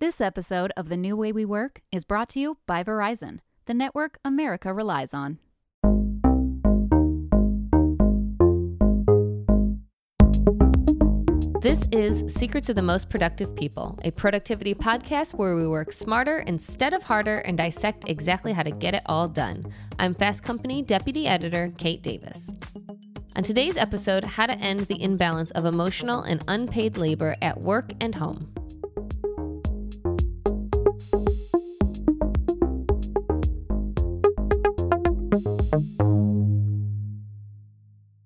[0.00, 3.74] This episode of The New Way We Work is brought to you by Verizon, the
[3.74, 5.38] network America relies on.
[11.60, 16.38] This is Secrets of the Most Productive People, a productivity podcast where we work smarter
[16.38, 19.66] instead of harder and dissect exactly how to get it all done.
[19.98, 22.54] I'm Fast Company Deputy Editor Kate Davis.
[23.36, 27.92] On today's episode, how to end the imbalance of emotional and unpaid labor at work
[28.00, 28.50] and home.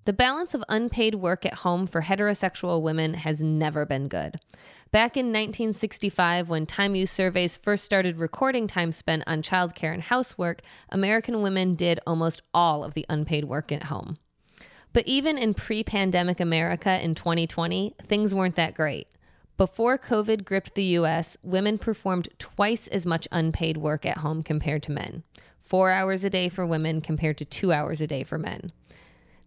[0.05, 4.39] The balance of unpaid work at home for heterosexual women has never been good.
[4.91, 10.03] Back in 1965, when Time Use surveys first started recording time spent on childcare and
[10.03, 14.17] housework, American women did almost all of the unpaid work at home.
[14.93, 19.07] But even in pre pandemic America in 2020, things weren't that great.
[19.57, 24.83] Before COVID gripped the US, women performed twice as much unpaid work at home compared
[24.83, 25.23] to men
[25.65, 28.71] four hours a day for women compared to two hours a day for men.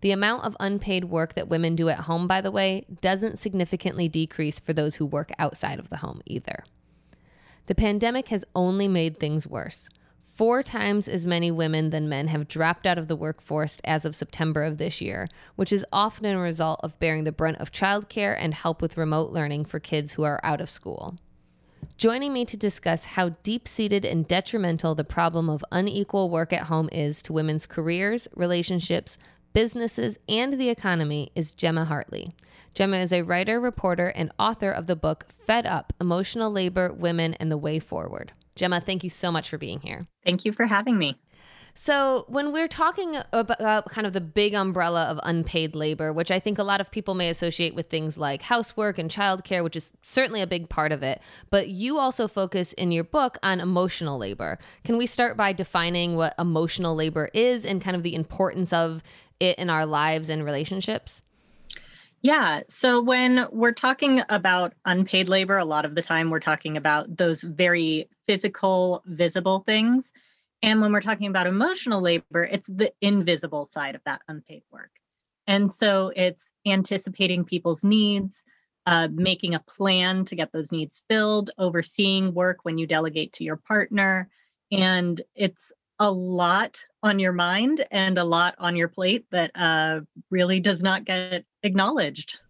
[0.01, 4.09] The amount of unpaid work that women do at home, by the way, doesn't significantly
[4.09, 6.65] decrease for those who work outside of the home either.
[7.67, 9.89] The pandemic has only made things worse.
[10.25, 14.15] Four times as many women than men have dropped out of the workforce as of
[14.15, 15.27] September of this year,
[15.57, 19.33] which is often a result of bearing the brunt of childcare and help with remote
[19.33, 21.19] learning for kids who are out of school.
[21.97, 26.69] Joining me to discuss how deep seated and detrimental the problem of unequal work at
[26.69, 29.19] home is to women's careers, relationships,
[29.53, 32.35] businesses, and the economy is Gemma Hartley.
[32.75, 37.35] Gemma is a writer, reporter, and author of the book Fed Up Emotional Labor, Women,
[37.35, 38.33] and the Way Forward.
[38.55, 40.07] Gemma, thank you so much for being here.
[40.25, 41.19] Thank you for having me.
[41.81, 46.33] So, when we're talking about uh, kind of the big umbrella of unpaid labor, which
[46.33, 49.77] I think a lot of people may associate with things like housework and childcare, which
[49.77, 53.61] is certainly a big part of it, but you also focus in your book on
[53.61, 54.59] emotional labor.
[54.83, 59.01] Can we start by defining what emotional labor is and kind of the importance of
[59.39, 61.23] it in our lives and relationships?
[62.23, 62.63] Yeah.
[62.69, 67.19] So when we're talking about unpaid labor, a lot of the time we're talking about
[67.19, 70.11] those very physical, visible things.
[70.63, 74.91] And when we're talking about emotional labor, it's the invisible side of that unpaid work.
[75.47, 78.43] And so it's anticipating people's needs,
[78.87, 83.45] uh, making a plan to get those needs filled, overseeing work when you delegate to
[83.45, 84.29] your partner.
[84.71, 90.01] And it's a lot on your mind and a lot on your plate that uh,
[90.31, 92.41] really does not get acknowledged.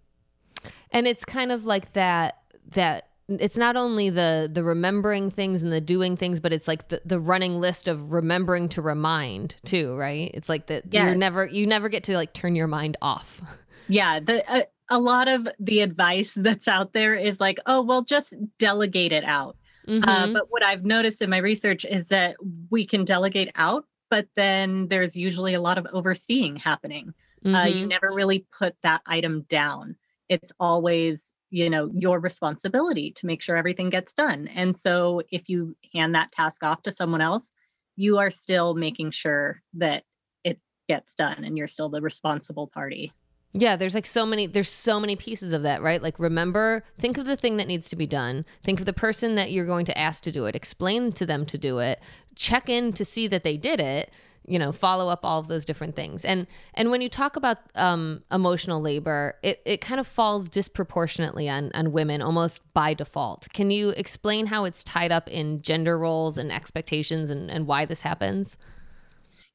[0.90, 2.38] And it's kind of like that
[2.72, 6.89] that it's not only the the remembering things and the doing things but it's like
[6.89, 11.05] the, the running list of remembering to remind too right it's like that yes.
[11.05, 13.41] you're never you never get to like turn your mind off
[13.88, 18.03] yeah the uh, a lot of the advice that's out there is like oh well
[18.03, 19.56] just delegate it out
[19.87, 20.09] uh, mm-hmm.
[20.09, 22.37] uh, but what i've noticed in my research is that
[22.71, 27.12] we can delegate out but then there's usually a lot of overseeing happening
[27.44, 27.55] mm-hmm.
[27.55, 27.88] uh, you mm-hmm.
[27.88, 29.94] never really put that item down
[30.31, 35.48] it's always you know your responsibility to make sure everything gets done and so if
[35.48, 37.50] you hand that task off to someone else
[37.97, 40.04] you are still making sure that
[40.44, 40.58] it
[40.88, 43.12] gets done and you're still the responsible party
[43.54, 46.03] yeah, there's like so many there's so many pieces of that, right?
[46.03, 48.44] Like remember, think of the thing that needs to be done.
[48.62, 50.54] Think of the person that you're going to ask to do it.
[50.54, 51.98] Explain to them to do it.
[52.34, 54.10] Check in to see that they did it
[54.48, 56.25] you know follow up all of those different things.
[56.25, 61.48] And and when you talk about um, emotional labor it, it kind of falls disproportionately
[61.48, 63.48] on on women almost by default.
[63.53, 67.84] Can you explain how it's tied up in gender roles and expectations and, and why
[67.84, 68.56] this happens?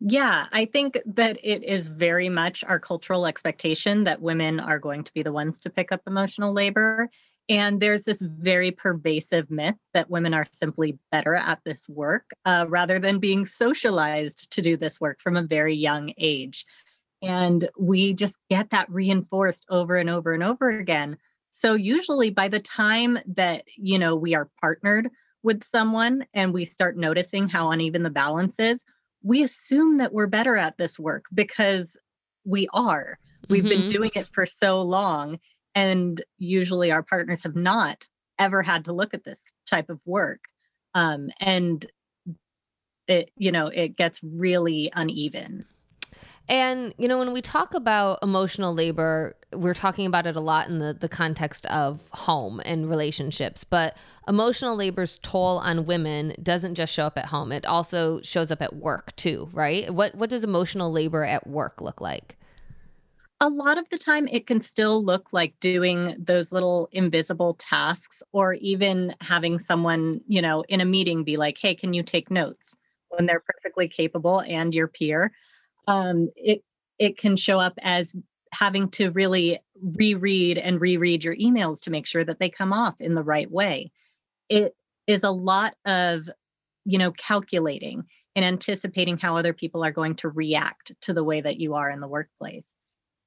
[0.06, 5.06] Yeah, I think that it is very much our cultural expectation that women are going
[5.06, 7.10] to be the ones to pick up emotional labor.
[7.50, 12.66] And there's this very pervasive myth that women are simply better at this work uh,
[12.70, 16.66] rather than being socialized to do this work from a very young age.
[17.22, 21.18] And we just get that reinforced over and over and over again.
[21.50, 25.10] So usually by the time that, you know, we are partnered
[25.44, 28.84] with someone and we start noticing how uneven the balance is,
[29.22, 31.98] we assume that we're better at this work because
[32.46, 33.20] we are.
[33.50, 33.70] We've mm-hmm.
[33.70, 35.40] been doing it for so long
[35.76, 38.08] and usually our partners have not
[38.40, 40.42] ever had to look at this type of work
[40.96, 41.86] um, and
[43.08, 45.66] it you know it gets really uneven.
[46.50, 50.68] And you know when we talk about emotional labor we're talking about it a lot
[50.68, 53.96] in the, the context of home and relationships but
[54.28, 58.62] emotional labor's toll on women doesn't just show up at home it also shows up
[58.62, 59.94] at work too right?
[59.94, 62.38] What what does emotional labor at work look like
[63.46, 68.24] a lot of the time it can still look like doing those little invisible tasks
[68.32, 72.32] or even having someone you know in a meeting be like hey can you take
[72.32, 72.76] notes?
[73.16, 75.32] when they're perfectly capable and your peer.
[75.88, 76.64] Um, it
[77.00, 78.16] it can show up as
[78.52, 83.02] having to really reread and reread your emails to make sure that they come off
[83.02, 83.92] in the right way.
[84.48, 84.76] It
[85.08, 86.30] is a lot of
[86.86, 88.04] you know calculating
[88.36, 91.90] and anticipating how other people are going to react to the way that you are
[91.90, 92.74] in the workplace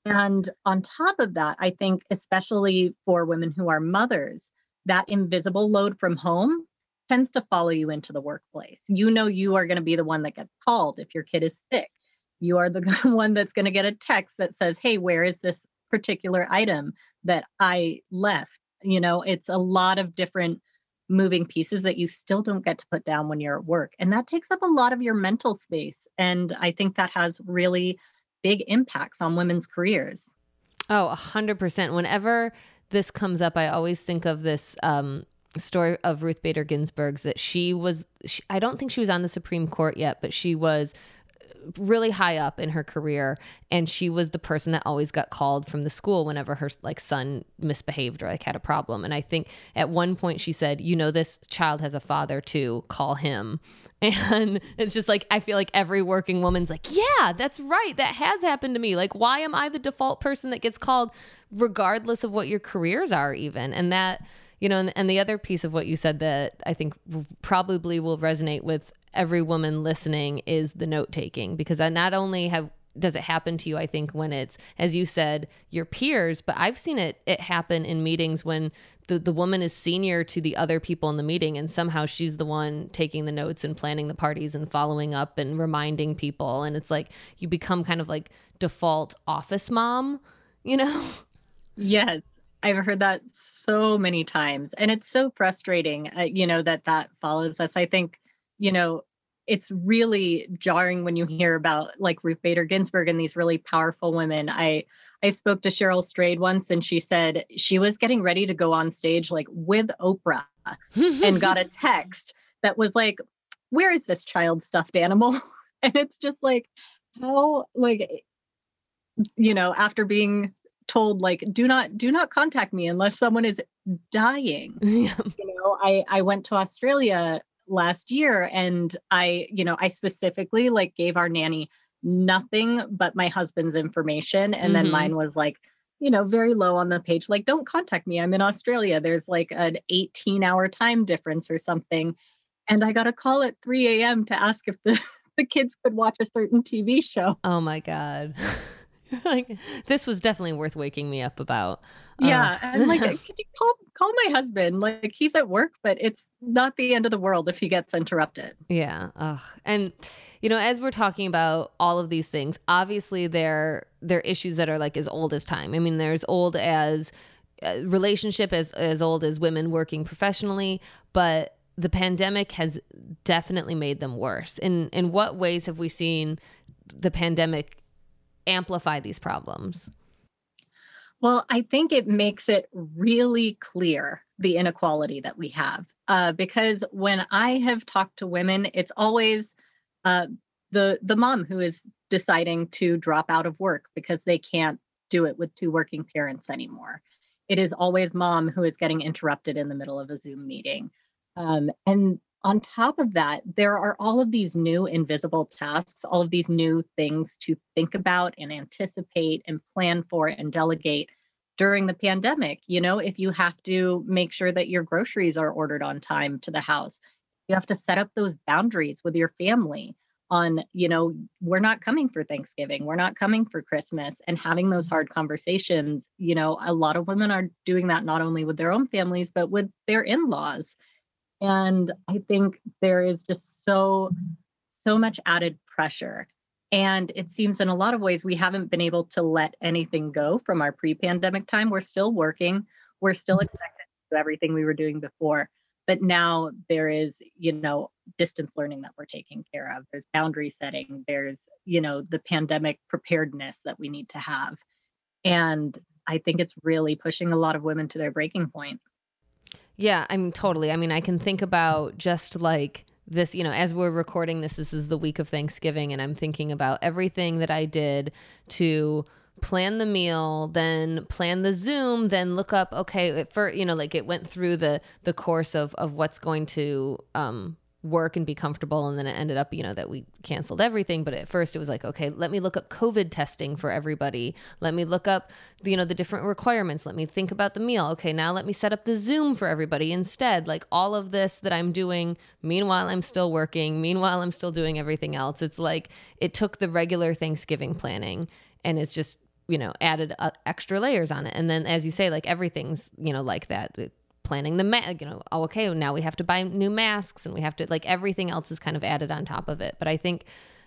[0.06, 4.50] and on top of that, I think, especially for women who are mothers,
[4.86, 6.64] that invisible load from home
[7.08, 8.80] tends to follow you into the workplace.
[8.86, 11.42] You know, you are going to be the one that gets called if your kid
[11.42, 11.90] is sick.
[12.38, 15.40] You are the one that's going to get a text that says, Hey, where is
[15.40, 15.60] this
[15.90, 16.92] particular item
[17.24, 18.58] that I left?
[18.82, 20.60] You know, it's a lot of different
[21.08, 23.92] moving pieces that you still don't get to put down when you're at work.
[23.98, 26.06] And that takes up a lot of your mental space.
[26.16, 27.98] And I think that has really
[28.42, 30.30] big impacts on women's careers.
[30.88, 31.94] Oh, 100%.
[31.94, 32.52] Whenever
[32.90, 37.40] this comes up, I always think of this um, story of Ruth Bader Ginsburg's that
[37.40, 40.54] she was, she, I don't think she was on the Supreme Court yet, but she
[40.54, 40.94] was
[41.78, 43.38] really high up in her career
[43.70, 47.00] and she was the person that always got called from the school whenever her like
[47.00, 50.80] son misbehaved or like had a problem and i think at one point she said
[50.80, 53.58] you know this child has a father too call him
[54.02, 57.94] and it's just like, I feel like every working woman's like, yeah, that's right.
[57.96, 58.94] That has happened to me.
[58.94, 61.10] Like, why am I the default person that gets called,
[61.50, 63.72] regardless of what your careers are, even?
[63.72, 64.22] And that,
[64.60, 66.94] you know, and, and the other piece of what you said that I think
[67.40, 72.48] probably will resonate with every woman listening is the note taking, because I not only
[72.48, 76.40] have does it happen to you i think when it's as you said your peers
[76.40, 78.70] but i've seen it it happen in meetings when
[79.08, 82.38] the, the woman is senior to the other people in the meeting and somehow she's
[82.38, 86.64] the one taking the notes and planning the parties and following up and reminding people.
[86.64, 90.18] And it's like you become kind of like default office mom
[90.66, 91.02] you know?
[91.76, 92.22] Yes.
[92.62, 94.74] I've heard that so many times.
[94.78, 97.76] And it's so frustrating uh, you know that that follows us.
[97.76, 98.18] I think
[98.58, 99.04] you know
[99.46, 104.12] it's really jarring when you hear about like Ruth Bader Ginsburg and these really powerful
[104.12, 104.48] women.
[104.48, 104.84] I
[105.22, 108.72] I spoke to Cheryl Strayed once and she said she was getting ready to go
[108.72, 110.44] on stage like with Oprah
[110.94, 113.18] and got a text that was like,
[113.70, 115.40] Where is this child stuffed animal?
[115.82, 116.68] and it's just like,
[117.20, 120.52] how, like, eh, you know, after being
[120.86, 123.60] told like do not do not contact me unless someone is
[124.12, 125.14] dying yeah.
[125.36, 130.70] you know i i went to australia last year and i you know i specifically
[130.70, 131.68] like gave our nanny
[132.02, 134.84] nothing but my husband's information and mm-hmm.
[134.84, 135.58] then mine was like
[135.98, 139.28] you know very low on the page like don't contact me i'm in australia there's
[139.28, 142.14] like an 18 hour time difference or something.
[142.68, 145.00] And i got a call at 3 a.m to ask if the
[145.36, 147.38] the kids could watch a certain tv show.
[147.44, 148.34] Oh my god
[149.24, 149.56] like
[149.86, 151.80] this was definitely worth waking me up about.
[152.18, 154.80] Yeah, uh, and like, could you call call my husband?
[154.80, 157.94] Like he's at work, but it's not the end of the world if he gets
[157.94, 158.54] interrupted.
[158.68, 159.40] Yeah, Ugh.
[159.64, 159.92] and
[160.40, 164.56] you know, as we're talking about all of these things, obviously there there are issues
[164.56, 165.74] that are like as old as time.
[165.74, 167.12] I mean, they're as old as
[167.62, 170.80] uh, relationship as as old as women working professionally,
[171.12, 172.80] but the pandemic has
[173.24, 174.58] definitely made them worse.
[174.58, 176.38] In in what ways have we seen
[176.94, 177.82] the pandemic
[178.46, 179.90] amplify these problems?
[181.20, 185.86] Well, I think it makes it really clear the inequality that we have.
[186.08, 189.54] Uh, because when I have talked to women, it's always
[190.04, 190.26] uh,
[190.72, 195.24] the the mom who is deciding to drop out of work because they can't do
[195.24, 197.00] it with two working parents anymore.
[197.48, 200.90] It is always mom who is getting interrupted in the middle of a Zoom meeting.
[201.36, 206.22] Um, and on top of that, there are all of these new invisible tasks, all
[206.22, 211.10] of these new things to think about and anticipate and plan for and delegate
[211.58, 212.60] during the pandemic.
[212.68, 216.38] You know, if you have to make sure that your groceries are ordered on time
[216.42, 217.00] to the house,
[217.48, 219.96] you have to set up those boundaries with your family
[220.30, 224.70] on, you know, we're not coming for Thanksgiving, we're not coming for Christmas, and having
[224.70, 226.04] those hard conversations.
[226.16, 229.30] You know, a lot of women are doing that not only with their own families,
[229.34, 230.64] but with their in laws
[231.40, 234.10] and I think there is just so,
[234.84, 236.28] so much added pressure.
[236.72, 240.12] And it seems in a lot of ways we haven't been able to let anything
[240.12, 241.70] go from our pre pandemic time.
[241.70, 242.66] We're still working,
[243.00, 243.44] we're still mm-hmm.
[243.44, 245.48] expected to do everything we were doing before.
[245.86, 249.84] But now there is, you know, distance learning that we're taking care of.
[249.92, 251.04] There's boundary setting.
[251.06, 254.56] There's, you know, the pandemic preparedness that we need to have.
[255.24, 258.80] And I think it's really pushing a lot of women to their breaking point.
[259.76, 260.72] Yeah, I mean, totally.
[260.72, 264.56] I mean, I can think about just like this, you know, as we're recording this,
[264.56, 268.10] this is the week of Thanksgiving, and I'm thinking about everything that I did
[268.48, 269.04] to
[269.42, 273.94] plan the meal, then plan the Zoom, then look up, okay, for, you know, like
[273.94, 278.34] it went through the, the course of, of what's going to, um, work and be
[278.34, 278.88] comfortable.
[278.88, 281.04] And then it ended up you know that we canceled everything.
[281.04, 284.34] But at first it was like okay let me look up covid testing for everybody.
[284.60, 285.30] Let me look up
[285.62, 286.86] the, you know the different requirements.
[286.86, 287.86] Let me think about the meal.
[287.88, 290.48] Okay now let me set up the zoom for everybody instead.
[290.48, 293.80] Like all of this that i'm doing meanwhile i'm still working.
[293.80, 295.42] Meanwhile i'm still doing everything else.
[295.42, 298.28] It's like it took the regular thanksgiving planning
[298.64, 299.18] and it's just
[299.48, 301.34] you know added uh, extra layers on it.
[301.36, 303.76] And then as you say like everything's you know like that
[304.26, 307.34] planning the ma- you know oh okay now we have to buy new masks and
[307.34, 309.76] we have to like everything else is kind of added on top of it.
[309.78, 310.24] But i think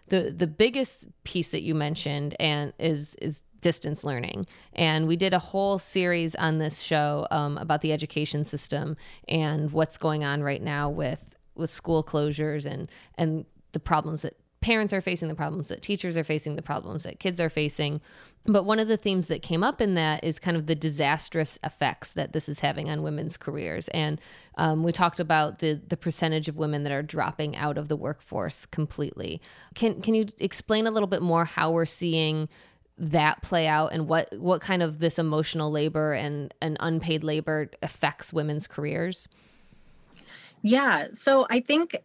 [0.08, 4.48] the the biggest piece that you mentioned and is is distance learning.
[4.74, 8.96] And we did a whole series on this show um, about the education system
[9.28, 14.39] and what's going on right now with with school closures and and the problems that
[14.62, 18.02] parents are facing the problems that teachers are facing the problems that kids are facing
[18.46, 21.60] but one of the themes that came up in that is kind of the disastrous
[21.64, 23.90] effects that this is having on women's careers.
[23.90, 24.20] And
[24.56, 27.96] um, we talked about the the percentage of women that are dropping out of the
[27.96, 29.42] workforce completely.
[29.76, 32.48] Can can you explain a little bit more how we're seeing
[32.98, 37.70] that play out and what what kind of this emotional labor and, and unpaid labor
[37.84, 39.28] affects women's careers?
[40.62, 41.96] Yeah, so I think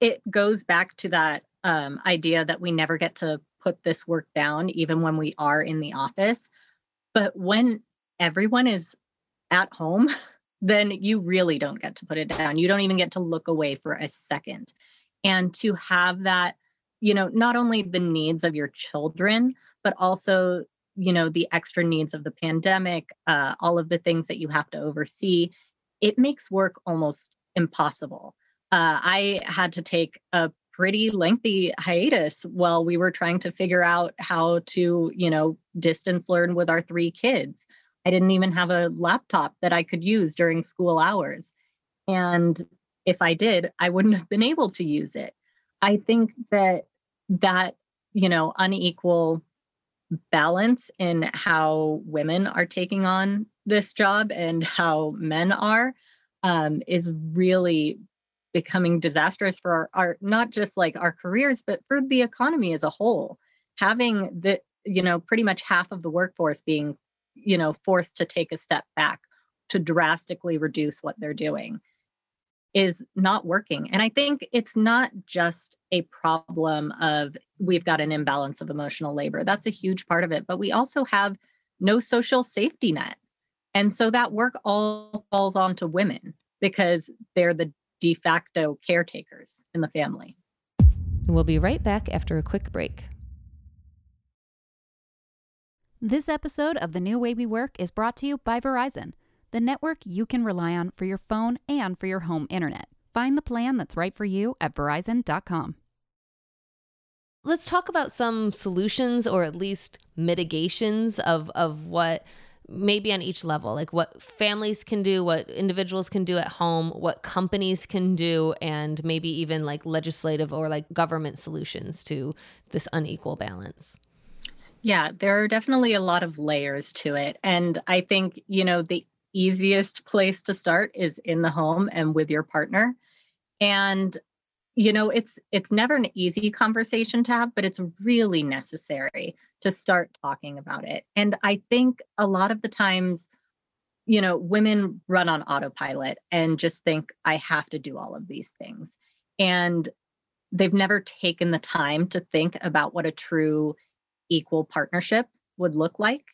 [0.00, 4.28] it goes back to that um, idea that we never get to put this work
[4.34, 6.48] down, even when we are in the office.
[7.14, 7.82] But when
[8.20, 8.94] everyone is
[9.50, 10.08] at home,
[10.62, 12.58] then you really don't get to put it down.
[12.58, 14.72] You don't even get to look away for a second.
[15.24, 16.56] And to have that,
[17.00, 20.64] you know, not only the needs of your children, but also,
[20.96, 24.48] you know, the extra needs of the pandemic, uh, all of the things that you
[24.48, 25.50] have to oversee,
[26.00, 28.34] it makes work almost impossible.
[28.70, 33.82] Uh, I had to take a pretty lengthy hiatus while we were trying to figure
[33.82, 37.64] out how to, you know, distance learn with our three kids.
[38.04, 41.50] I didn't even have a laptop that I could use during school hours.
[42.08, 42.60] And
[43.06, 45.34] if I did, I wouldn't have been able to use it.
[45.80, 46.82] I think that
[47.28, 47.76] that,
[48.12, 49.42] you know, unequal
[50.30, 55.94] balance in how women are taking on this job and how men are
[56.42, 58.00] um, is really
[58.54, 62.84] becoming disastrous for our, our not just like our careers but for the economy as
[62.84, 63.36] a whole.
[63.78, 66.96] Having the you know pretty much half of the workforce being
[67.34, 69.20] you know forced to take a step back
[69.68, 71.80] to drastically reduce what they're doing
[72.72, 73.90] is not working.
[73.92, 79.14] And i think it's not just a problem of we've got an imbalance of emotional
[79.14, 79.44] labor.
[79.44, 81.36] That's a huge part of it but we also have
[81.80, 83.16] no social safety net.
[83.74, 89.80] And so that work all falls onto women because they're the de facto caretakers in
[89.80, 90.36] the family.
[90.78, 93.04] And we'll be right back after a quick break.
[96.00, 99.12] This episode of The New Way We Work is brought to you by Verizon,
[99.52, 102.88] the network you can rely on for your phone and for your home internet.
[103.10, 105.76] Find the plan that's right for you at verizon.com.
[107.42, 112.26] Let's talk about some solutions or at least mitigations of, of what
[112.68, 116.90] maybe on each level like what families can do what individuals can do at home
[116.90, 122.34] what companies can do and maybe even like legislative or like government solutions to
[122.70, 123.98] this unequal balance.
[124.82, 127.38] Yeah there are definitely a lot of layers to it.
[127.42, 132.14] And i think you know the easiest place to start is in the home and
[132.14, 132.94] with your partner.
[133.60, 134.16] And
[134.74, 139.70] you know it's it's never an easy conversation to have but it's really necessary to
[139.70, 141.04] start talking about it.
[141.16, 143.26] And i think a lot of the times
[144.06, 148.26] you know women run on autopilot and just think i have to do all of
[148.28, 148.96] these things.
[149.38, 149.88] And
[150.52, 153.74] they've never taken the time to think about what a true
[154.28, 155.26] equal partnership
[155.56, 156.24] would look like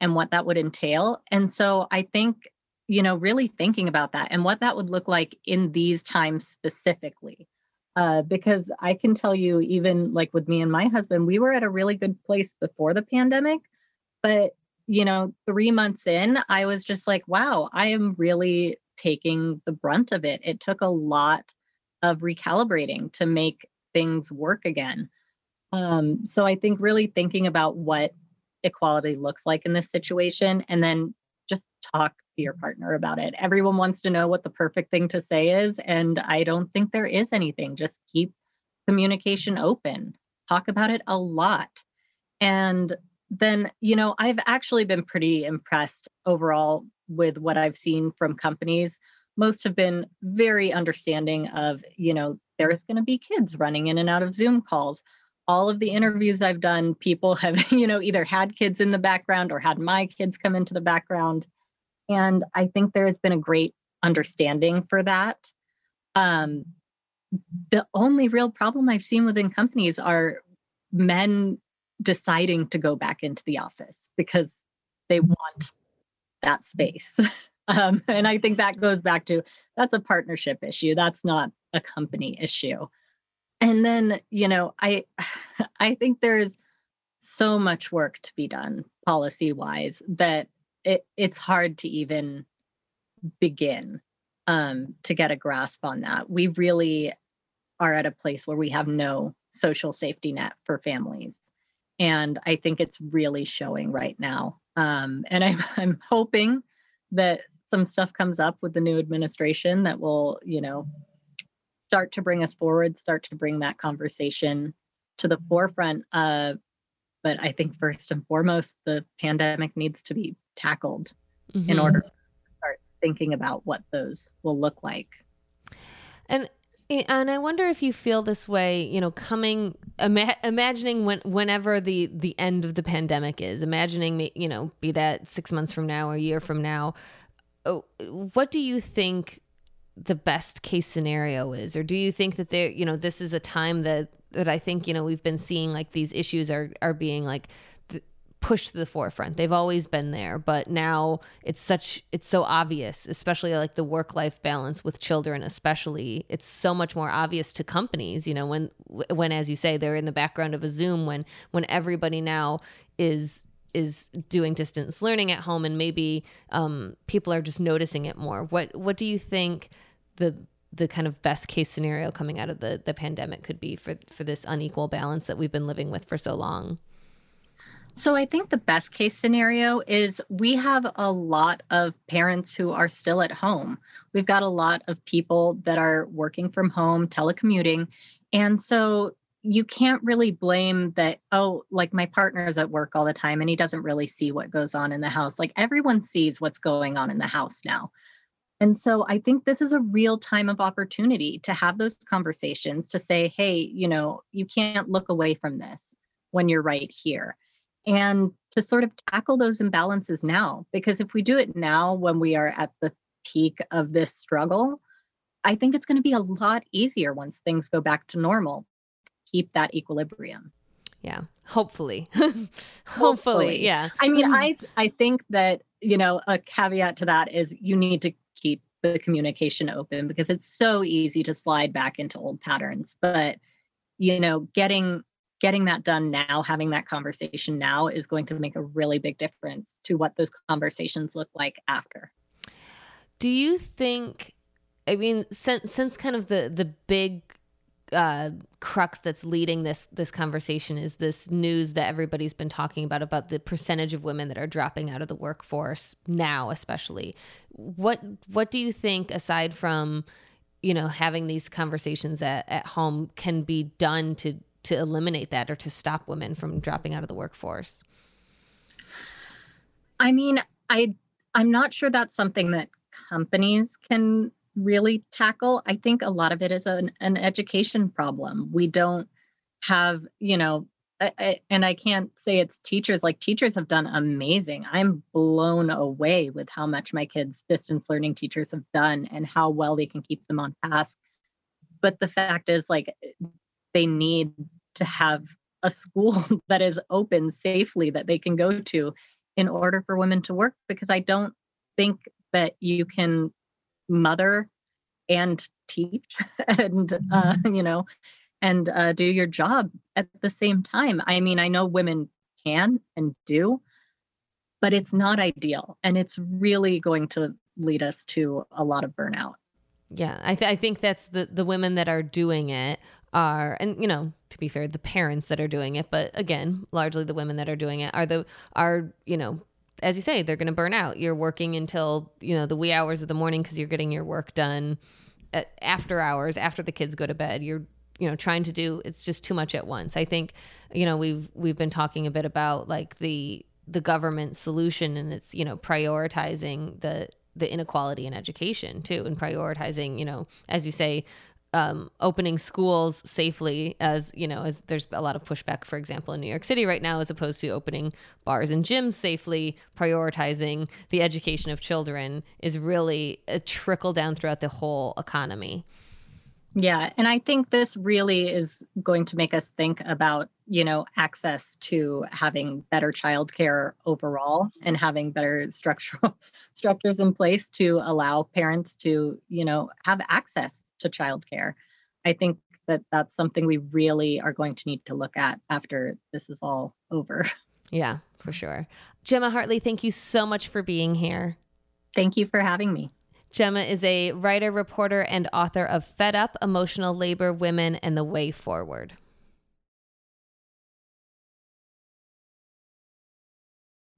[0.00, 1.22] and what that would entail.
[1.30, 2.48] And so i think
[2.86, 6.46] you know really thinking about that and what that would look like in these times
[6.46, 7.48] specifically
[7.96, 11.52] uh, because I can tell you, even like with me and my husband, we were
[11.52, 13.60] at a really good place before the pandemic.
[14.22, 14.52] But,
[14.86, 19.72] you know, three months in, I was just like, wow, I am really taking the
[19.72, 20.40] brunt of it.
[20.44, 21.52] It took a lot
[22.02, 25.08] of recalibrating to make things work again.
[25.72, 28.14] Um, so I think really thinking about what
[28.62, 31.14] equality looks like in this situation and then
[31.48, 33.34] just talk to your partner about it.
[33.38, 35.74] Everyone wants to know what the perfect thing to say is.
[35.84, 37.76] And I don't think there is anything.
[37.76, 38.32] Just keep
[38.86, 40.14] communication open,
[40.48, 41.68] talk about it a lot.
[42.40, 42.94] And
[43.30, 48.98] then, you know, I've actually been pretty impressed overall with what I've seen from companies.
[49.36, 53.98] Most have been very understanding of, you know, there's going to be kids running in
[53.98, 55.02] and out of Zoom calls.
[55.48, 58.98] All of the interviews I've done, people have, you know, either had kids in the
[58.98, 61.46] background or had my kids come into the background.
[62.08, 65.50] And I think there has been a great understanding for that.
[66.14, 66.64] Um,
[67.70, 70.38] the only real problem I've seen within companies are
[70.92, 71.58] men
[72.00, 74.50] deciding to go back into the office because
[75.08, 75.72] they want
[76.42, 77.18] that space.
[77.68, 79.42] um, and I think that goes back to
[79.76, 80.94] that's a partnership issue.
[80.94, 82.86] That's not a company issue.
[83.60, 85.04] And then, you know, I
[85.80, 86.58] I think there's
[87.18, 90.48] so much work to be done policy wise that
[90.84, 92.46] it, it's hard to even
[93.40, 94.00] begin
[94.46, 96.30] um, to get a grasp on that.
[96.30, 97.12] We really
[97.80, 101.38] are at a place where we have no social safety net for families.
[101.98, 104.60] And I think it's really showing right now.
[104.76, 106.62] Um, and I'm, I'm hoping
[107.12, 110.86] that some stuff comes up with the new administration that will, you know,
[111.88, 114.74] start to bring us forward, start to bring that conversation
[115.16, 116.04] to the forefront.
[116.12, 116.52] Uh,
[117.22, 121.12] but I think first and foremost, the pandemic needs to be tackled
[121.52, 121.70] mm-hmm.
[121.70, 122.10] in order to
[122.58, 125.08] start thinking about what those will look like.
[126.26, 126.50] And
[126.90, 131.80] and I wonder if you feel this way, you know, coming ima- imagining when whenever
[131.80, 135.86] the the end of the pandemic is, imagining you know, be that 6 months from
[135.86, 136.94] now or a year from now,
[137.64, 137.84] oh,
[138.34, 139.40] what do you think
[140.04, 143.32] the best case scenario is or do you think that there you know this is
[143.32, 146.70] a time that that I think you know we've been seeing like these issues are
[146.82, 147.48] are being like
[148.40, 149.36] pushed to the forefront.
[149.36, 154.40] They've always been there, but now it's such it's so obvious, especially like the work-life
[154.42, 156.24] balance with children especially.
[156.28, 159.96] It's so much more obvious to companies, you know, when when as you say they're
[159.96, 162.60] in the background of a Zoom when when everybody now
[162.96, 168.16] is is doing distance learning at home and maybe um, people are just noticing it
[168.16, 168.44] more.
[168.44, 169.68] What what do you think
[170.18, 170.34] the
[170.72, 173.96] the kind of best case scenario coming out of the the pandemic could be for
[174.10, 176.78] for this unequal balance that we've been living with for so long?
[177.94, 182.70] So I think the best case scenario is we have a lot of parents who
[182.70, 183.76] are still at home.
[184.12, 187.88] We've got a lot of people that are working from home, telecommuting.
[188.32, 193.04] And so you can't really blame that, oh, like my partner is at work all
[193.04, 195.40] the time and he doesn't really see what goes on in the house.
[195.40, 197.90] Like everyone sees what's going on in the house now.
[198.60, 202.88] And so I think this is a real time of opportunity to have those conversations
[202.90, 205.94] to say, hey, you know, you can't look away from this
[206.32, 207.36] when you're right here
[207.86, 210.66] and to sort of tackle those imbalances now.
[210.72, 212.92] Because if we do it now when we are at the
[213.24, 214.80] peak of this struggle,
[215.44, 218.66] I think it's going to be a lot easier once things go back to normal.
[219.06, 220.52] To keep that equilibrium.
[221.02, 222.08] Yeah, hopefully.
[222.14, 222.48] hopefully.
[222.86, 223.64] hopefully.
[223.64, 223.90] Yeah.
[224.00, 224.34] I mean, mm.
[224.34, 228.62] I I think that, you know, a caveat to that is you need to keep
[228.82, 233.36] the communication open because it's so easy to slide back into old patterns, but
[233.98, 235.02] you know, getting
[235.40, 239.18] getting that done now, having that conversation now is going to make a really big
[239.18, 242.10] difference to what those conversations look like after.
[243.18, 244.34] Do you think
[244.86, 247.22] I mean since since kind of the the big
[247.92, 253.02] uh, crux that's leading this this conversation is this news that everybody's been talking about
[253.02, 257.16] about the percentage of women that are dropping out of the workforce now especially
[257.50, 258.00] what
[258.32, 260.04] what do you think aside from
[260.62, 265.50] you know having these conversations at, at home can be done to to eliminate that
[265.50, 267.82] or to stop women from dropping out of the workforce?
[269.98, 270.94] I mean, I
[271.34, 272.68] I'm not sure that's something that
[273.08, 275.62] companies can really tackle.
[275.66, 278.50] I think a lot of it is an, an education problem.
[278.52, 279.08] We don't
[279.60, 280.66] have, you know,
[281.00, 283.02] I, I, and I can't say it's teachers.
[283.02, 284.66] Like teachers have done amazing.
[284.70, 289.50] I'm blown away with how much my kids' distance learning teachers have done and how
[289.50, 290.94] well they can keep them on task.
[291.80, 292.92] But the fact is, like,
[293.72, 294.32] they need
[294.74, 295.24] to have
[295.62, 298.94] a school that is open safely that they can go to
[299.36, 301.32] in order for women to work because I don't
[301.76, 302.00] think
[302.32, 303.32] that you can
[303.88, 304.48] mother
[305.08, 306.16] and teach
[306.48, 307.54] and uh, mm-hmm.
[307.54, 307.84] you know
[308.40, 311.02] and uh, do your job at the same time.
[311.06, 312.08] I mean, I know women
[312.44, 313.60] can and do,
[314.60, 318.92] but it's not ideal, and it's really going to lead us to a lot of
[318.92, 319.34] burnout.
[319.90, 322.78] Yeah, I, th- I think that's the the women that are doing it
[323.12, 326.66] are and you know to be fair the parents that are doing it but again
[326.72, 329.40] largely the women that are doing it are the are you know
[329.82, 330.98] as you say they're going to burn out.
[330.98, 334.04] You're working until you know the wee hours of the morning because you're getting your
[334.04, 334.78] work done
[335.32, 337.42] at, after hours after the kids go to bed.
[337.42, 337.62] You're
[337.98, 339.96] you know trying to do it's just too much at once.
[339.96, 340.32] I think
[340.72, 345.12] you know we've we've been talking a bit about like the the government solution and
[345.12, 350.66] it's you know prioritizing the the inequality in education too and prioritizing you know as
[350.66, 351.04] you say
[351.54, 356.12] um, opening schools safely as you know as there's a lot of pushback for example
[356.12, 357.92] in new york city right now as opposed to opening
[358.24, 364.40] bars and gyms safely prioritizing the education of children is really a trickle down throughout
[364.40, 365.64] the whole economy.
[366.54, 370.86] Yeah, and I think this really is going to make us think about, you know,
[370.96, 376.16] access to having better childcare overall and having better structural
[376.54, 381.54] structures in place to allow parents to, you know, have access to childcare.
[382.04, 385.96] I think that that's something we really are going to need to look at after
[386.12, 387.30] this is all over.
[387.70, 388.66] Yeah, for sure.
[389.04, 391.36] Gemma Hartley, thank you so much for being here.
[391.94, 392.90] Thank you for having me.
[393.30, 398.04] Gemma is a writer, reporter, and author of Fed Up Emotional Labor, Women, and the
[398.04, 398.94] Way Forward.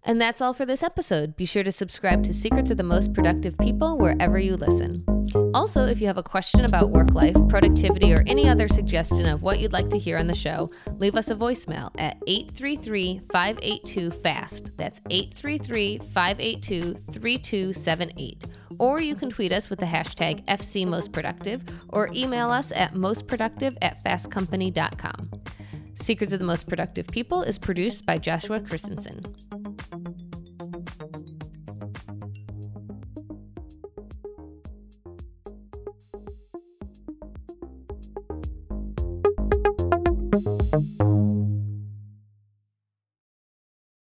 [0.02, 1.36] And that's all for this episode.
[1.36, 5.04] Be sure to subscribe to Secrets of the Most Productive People wherever you listen.
[5.54, 9.42] Also, if you have a question about work life, productivity, or any other suggestion of
[9.42, 14.10] what you'd like to hear on the show, leave us a voicemail at 833 582
[14.10, 14.76] FAST.
[14.76, 18.44] That's 833 582 3278
[18.80, 24.02] or you can tweet us with the hashtag FCMostProductive or email us at mostproductive at
[24.02, 25.30] fastcompany.com.
[25.94, 29.22] Secrets of the Most Productive People is produced by Joshua Christensen.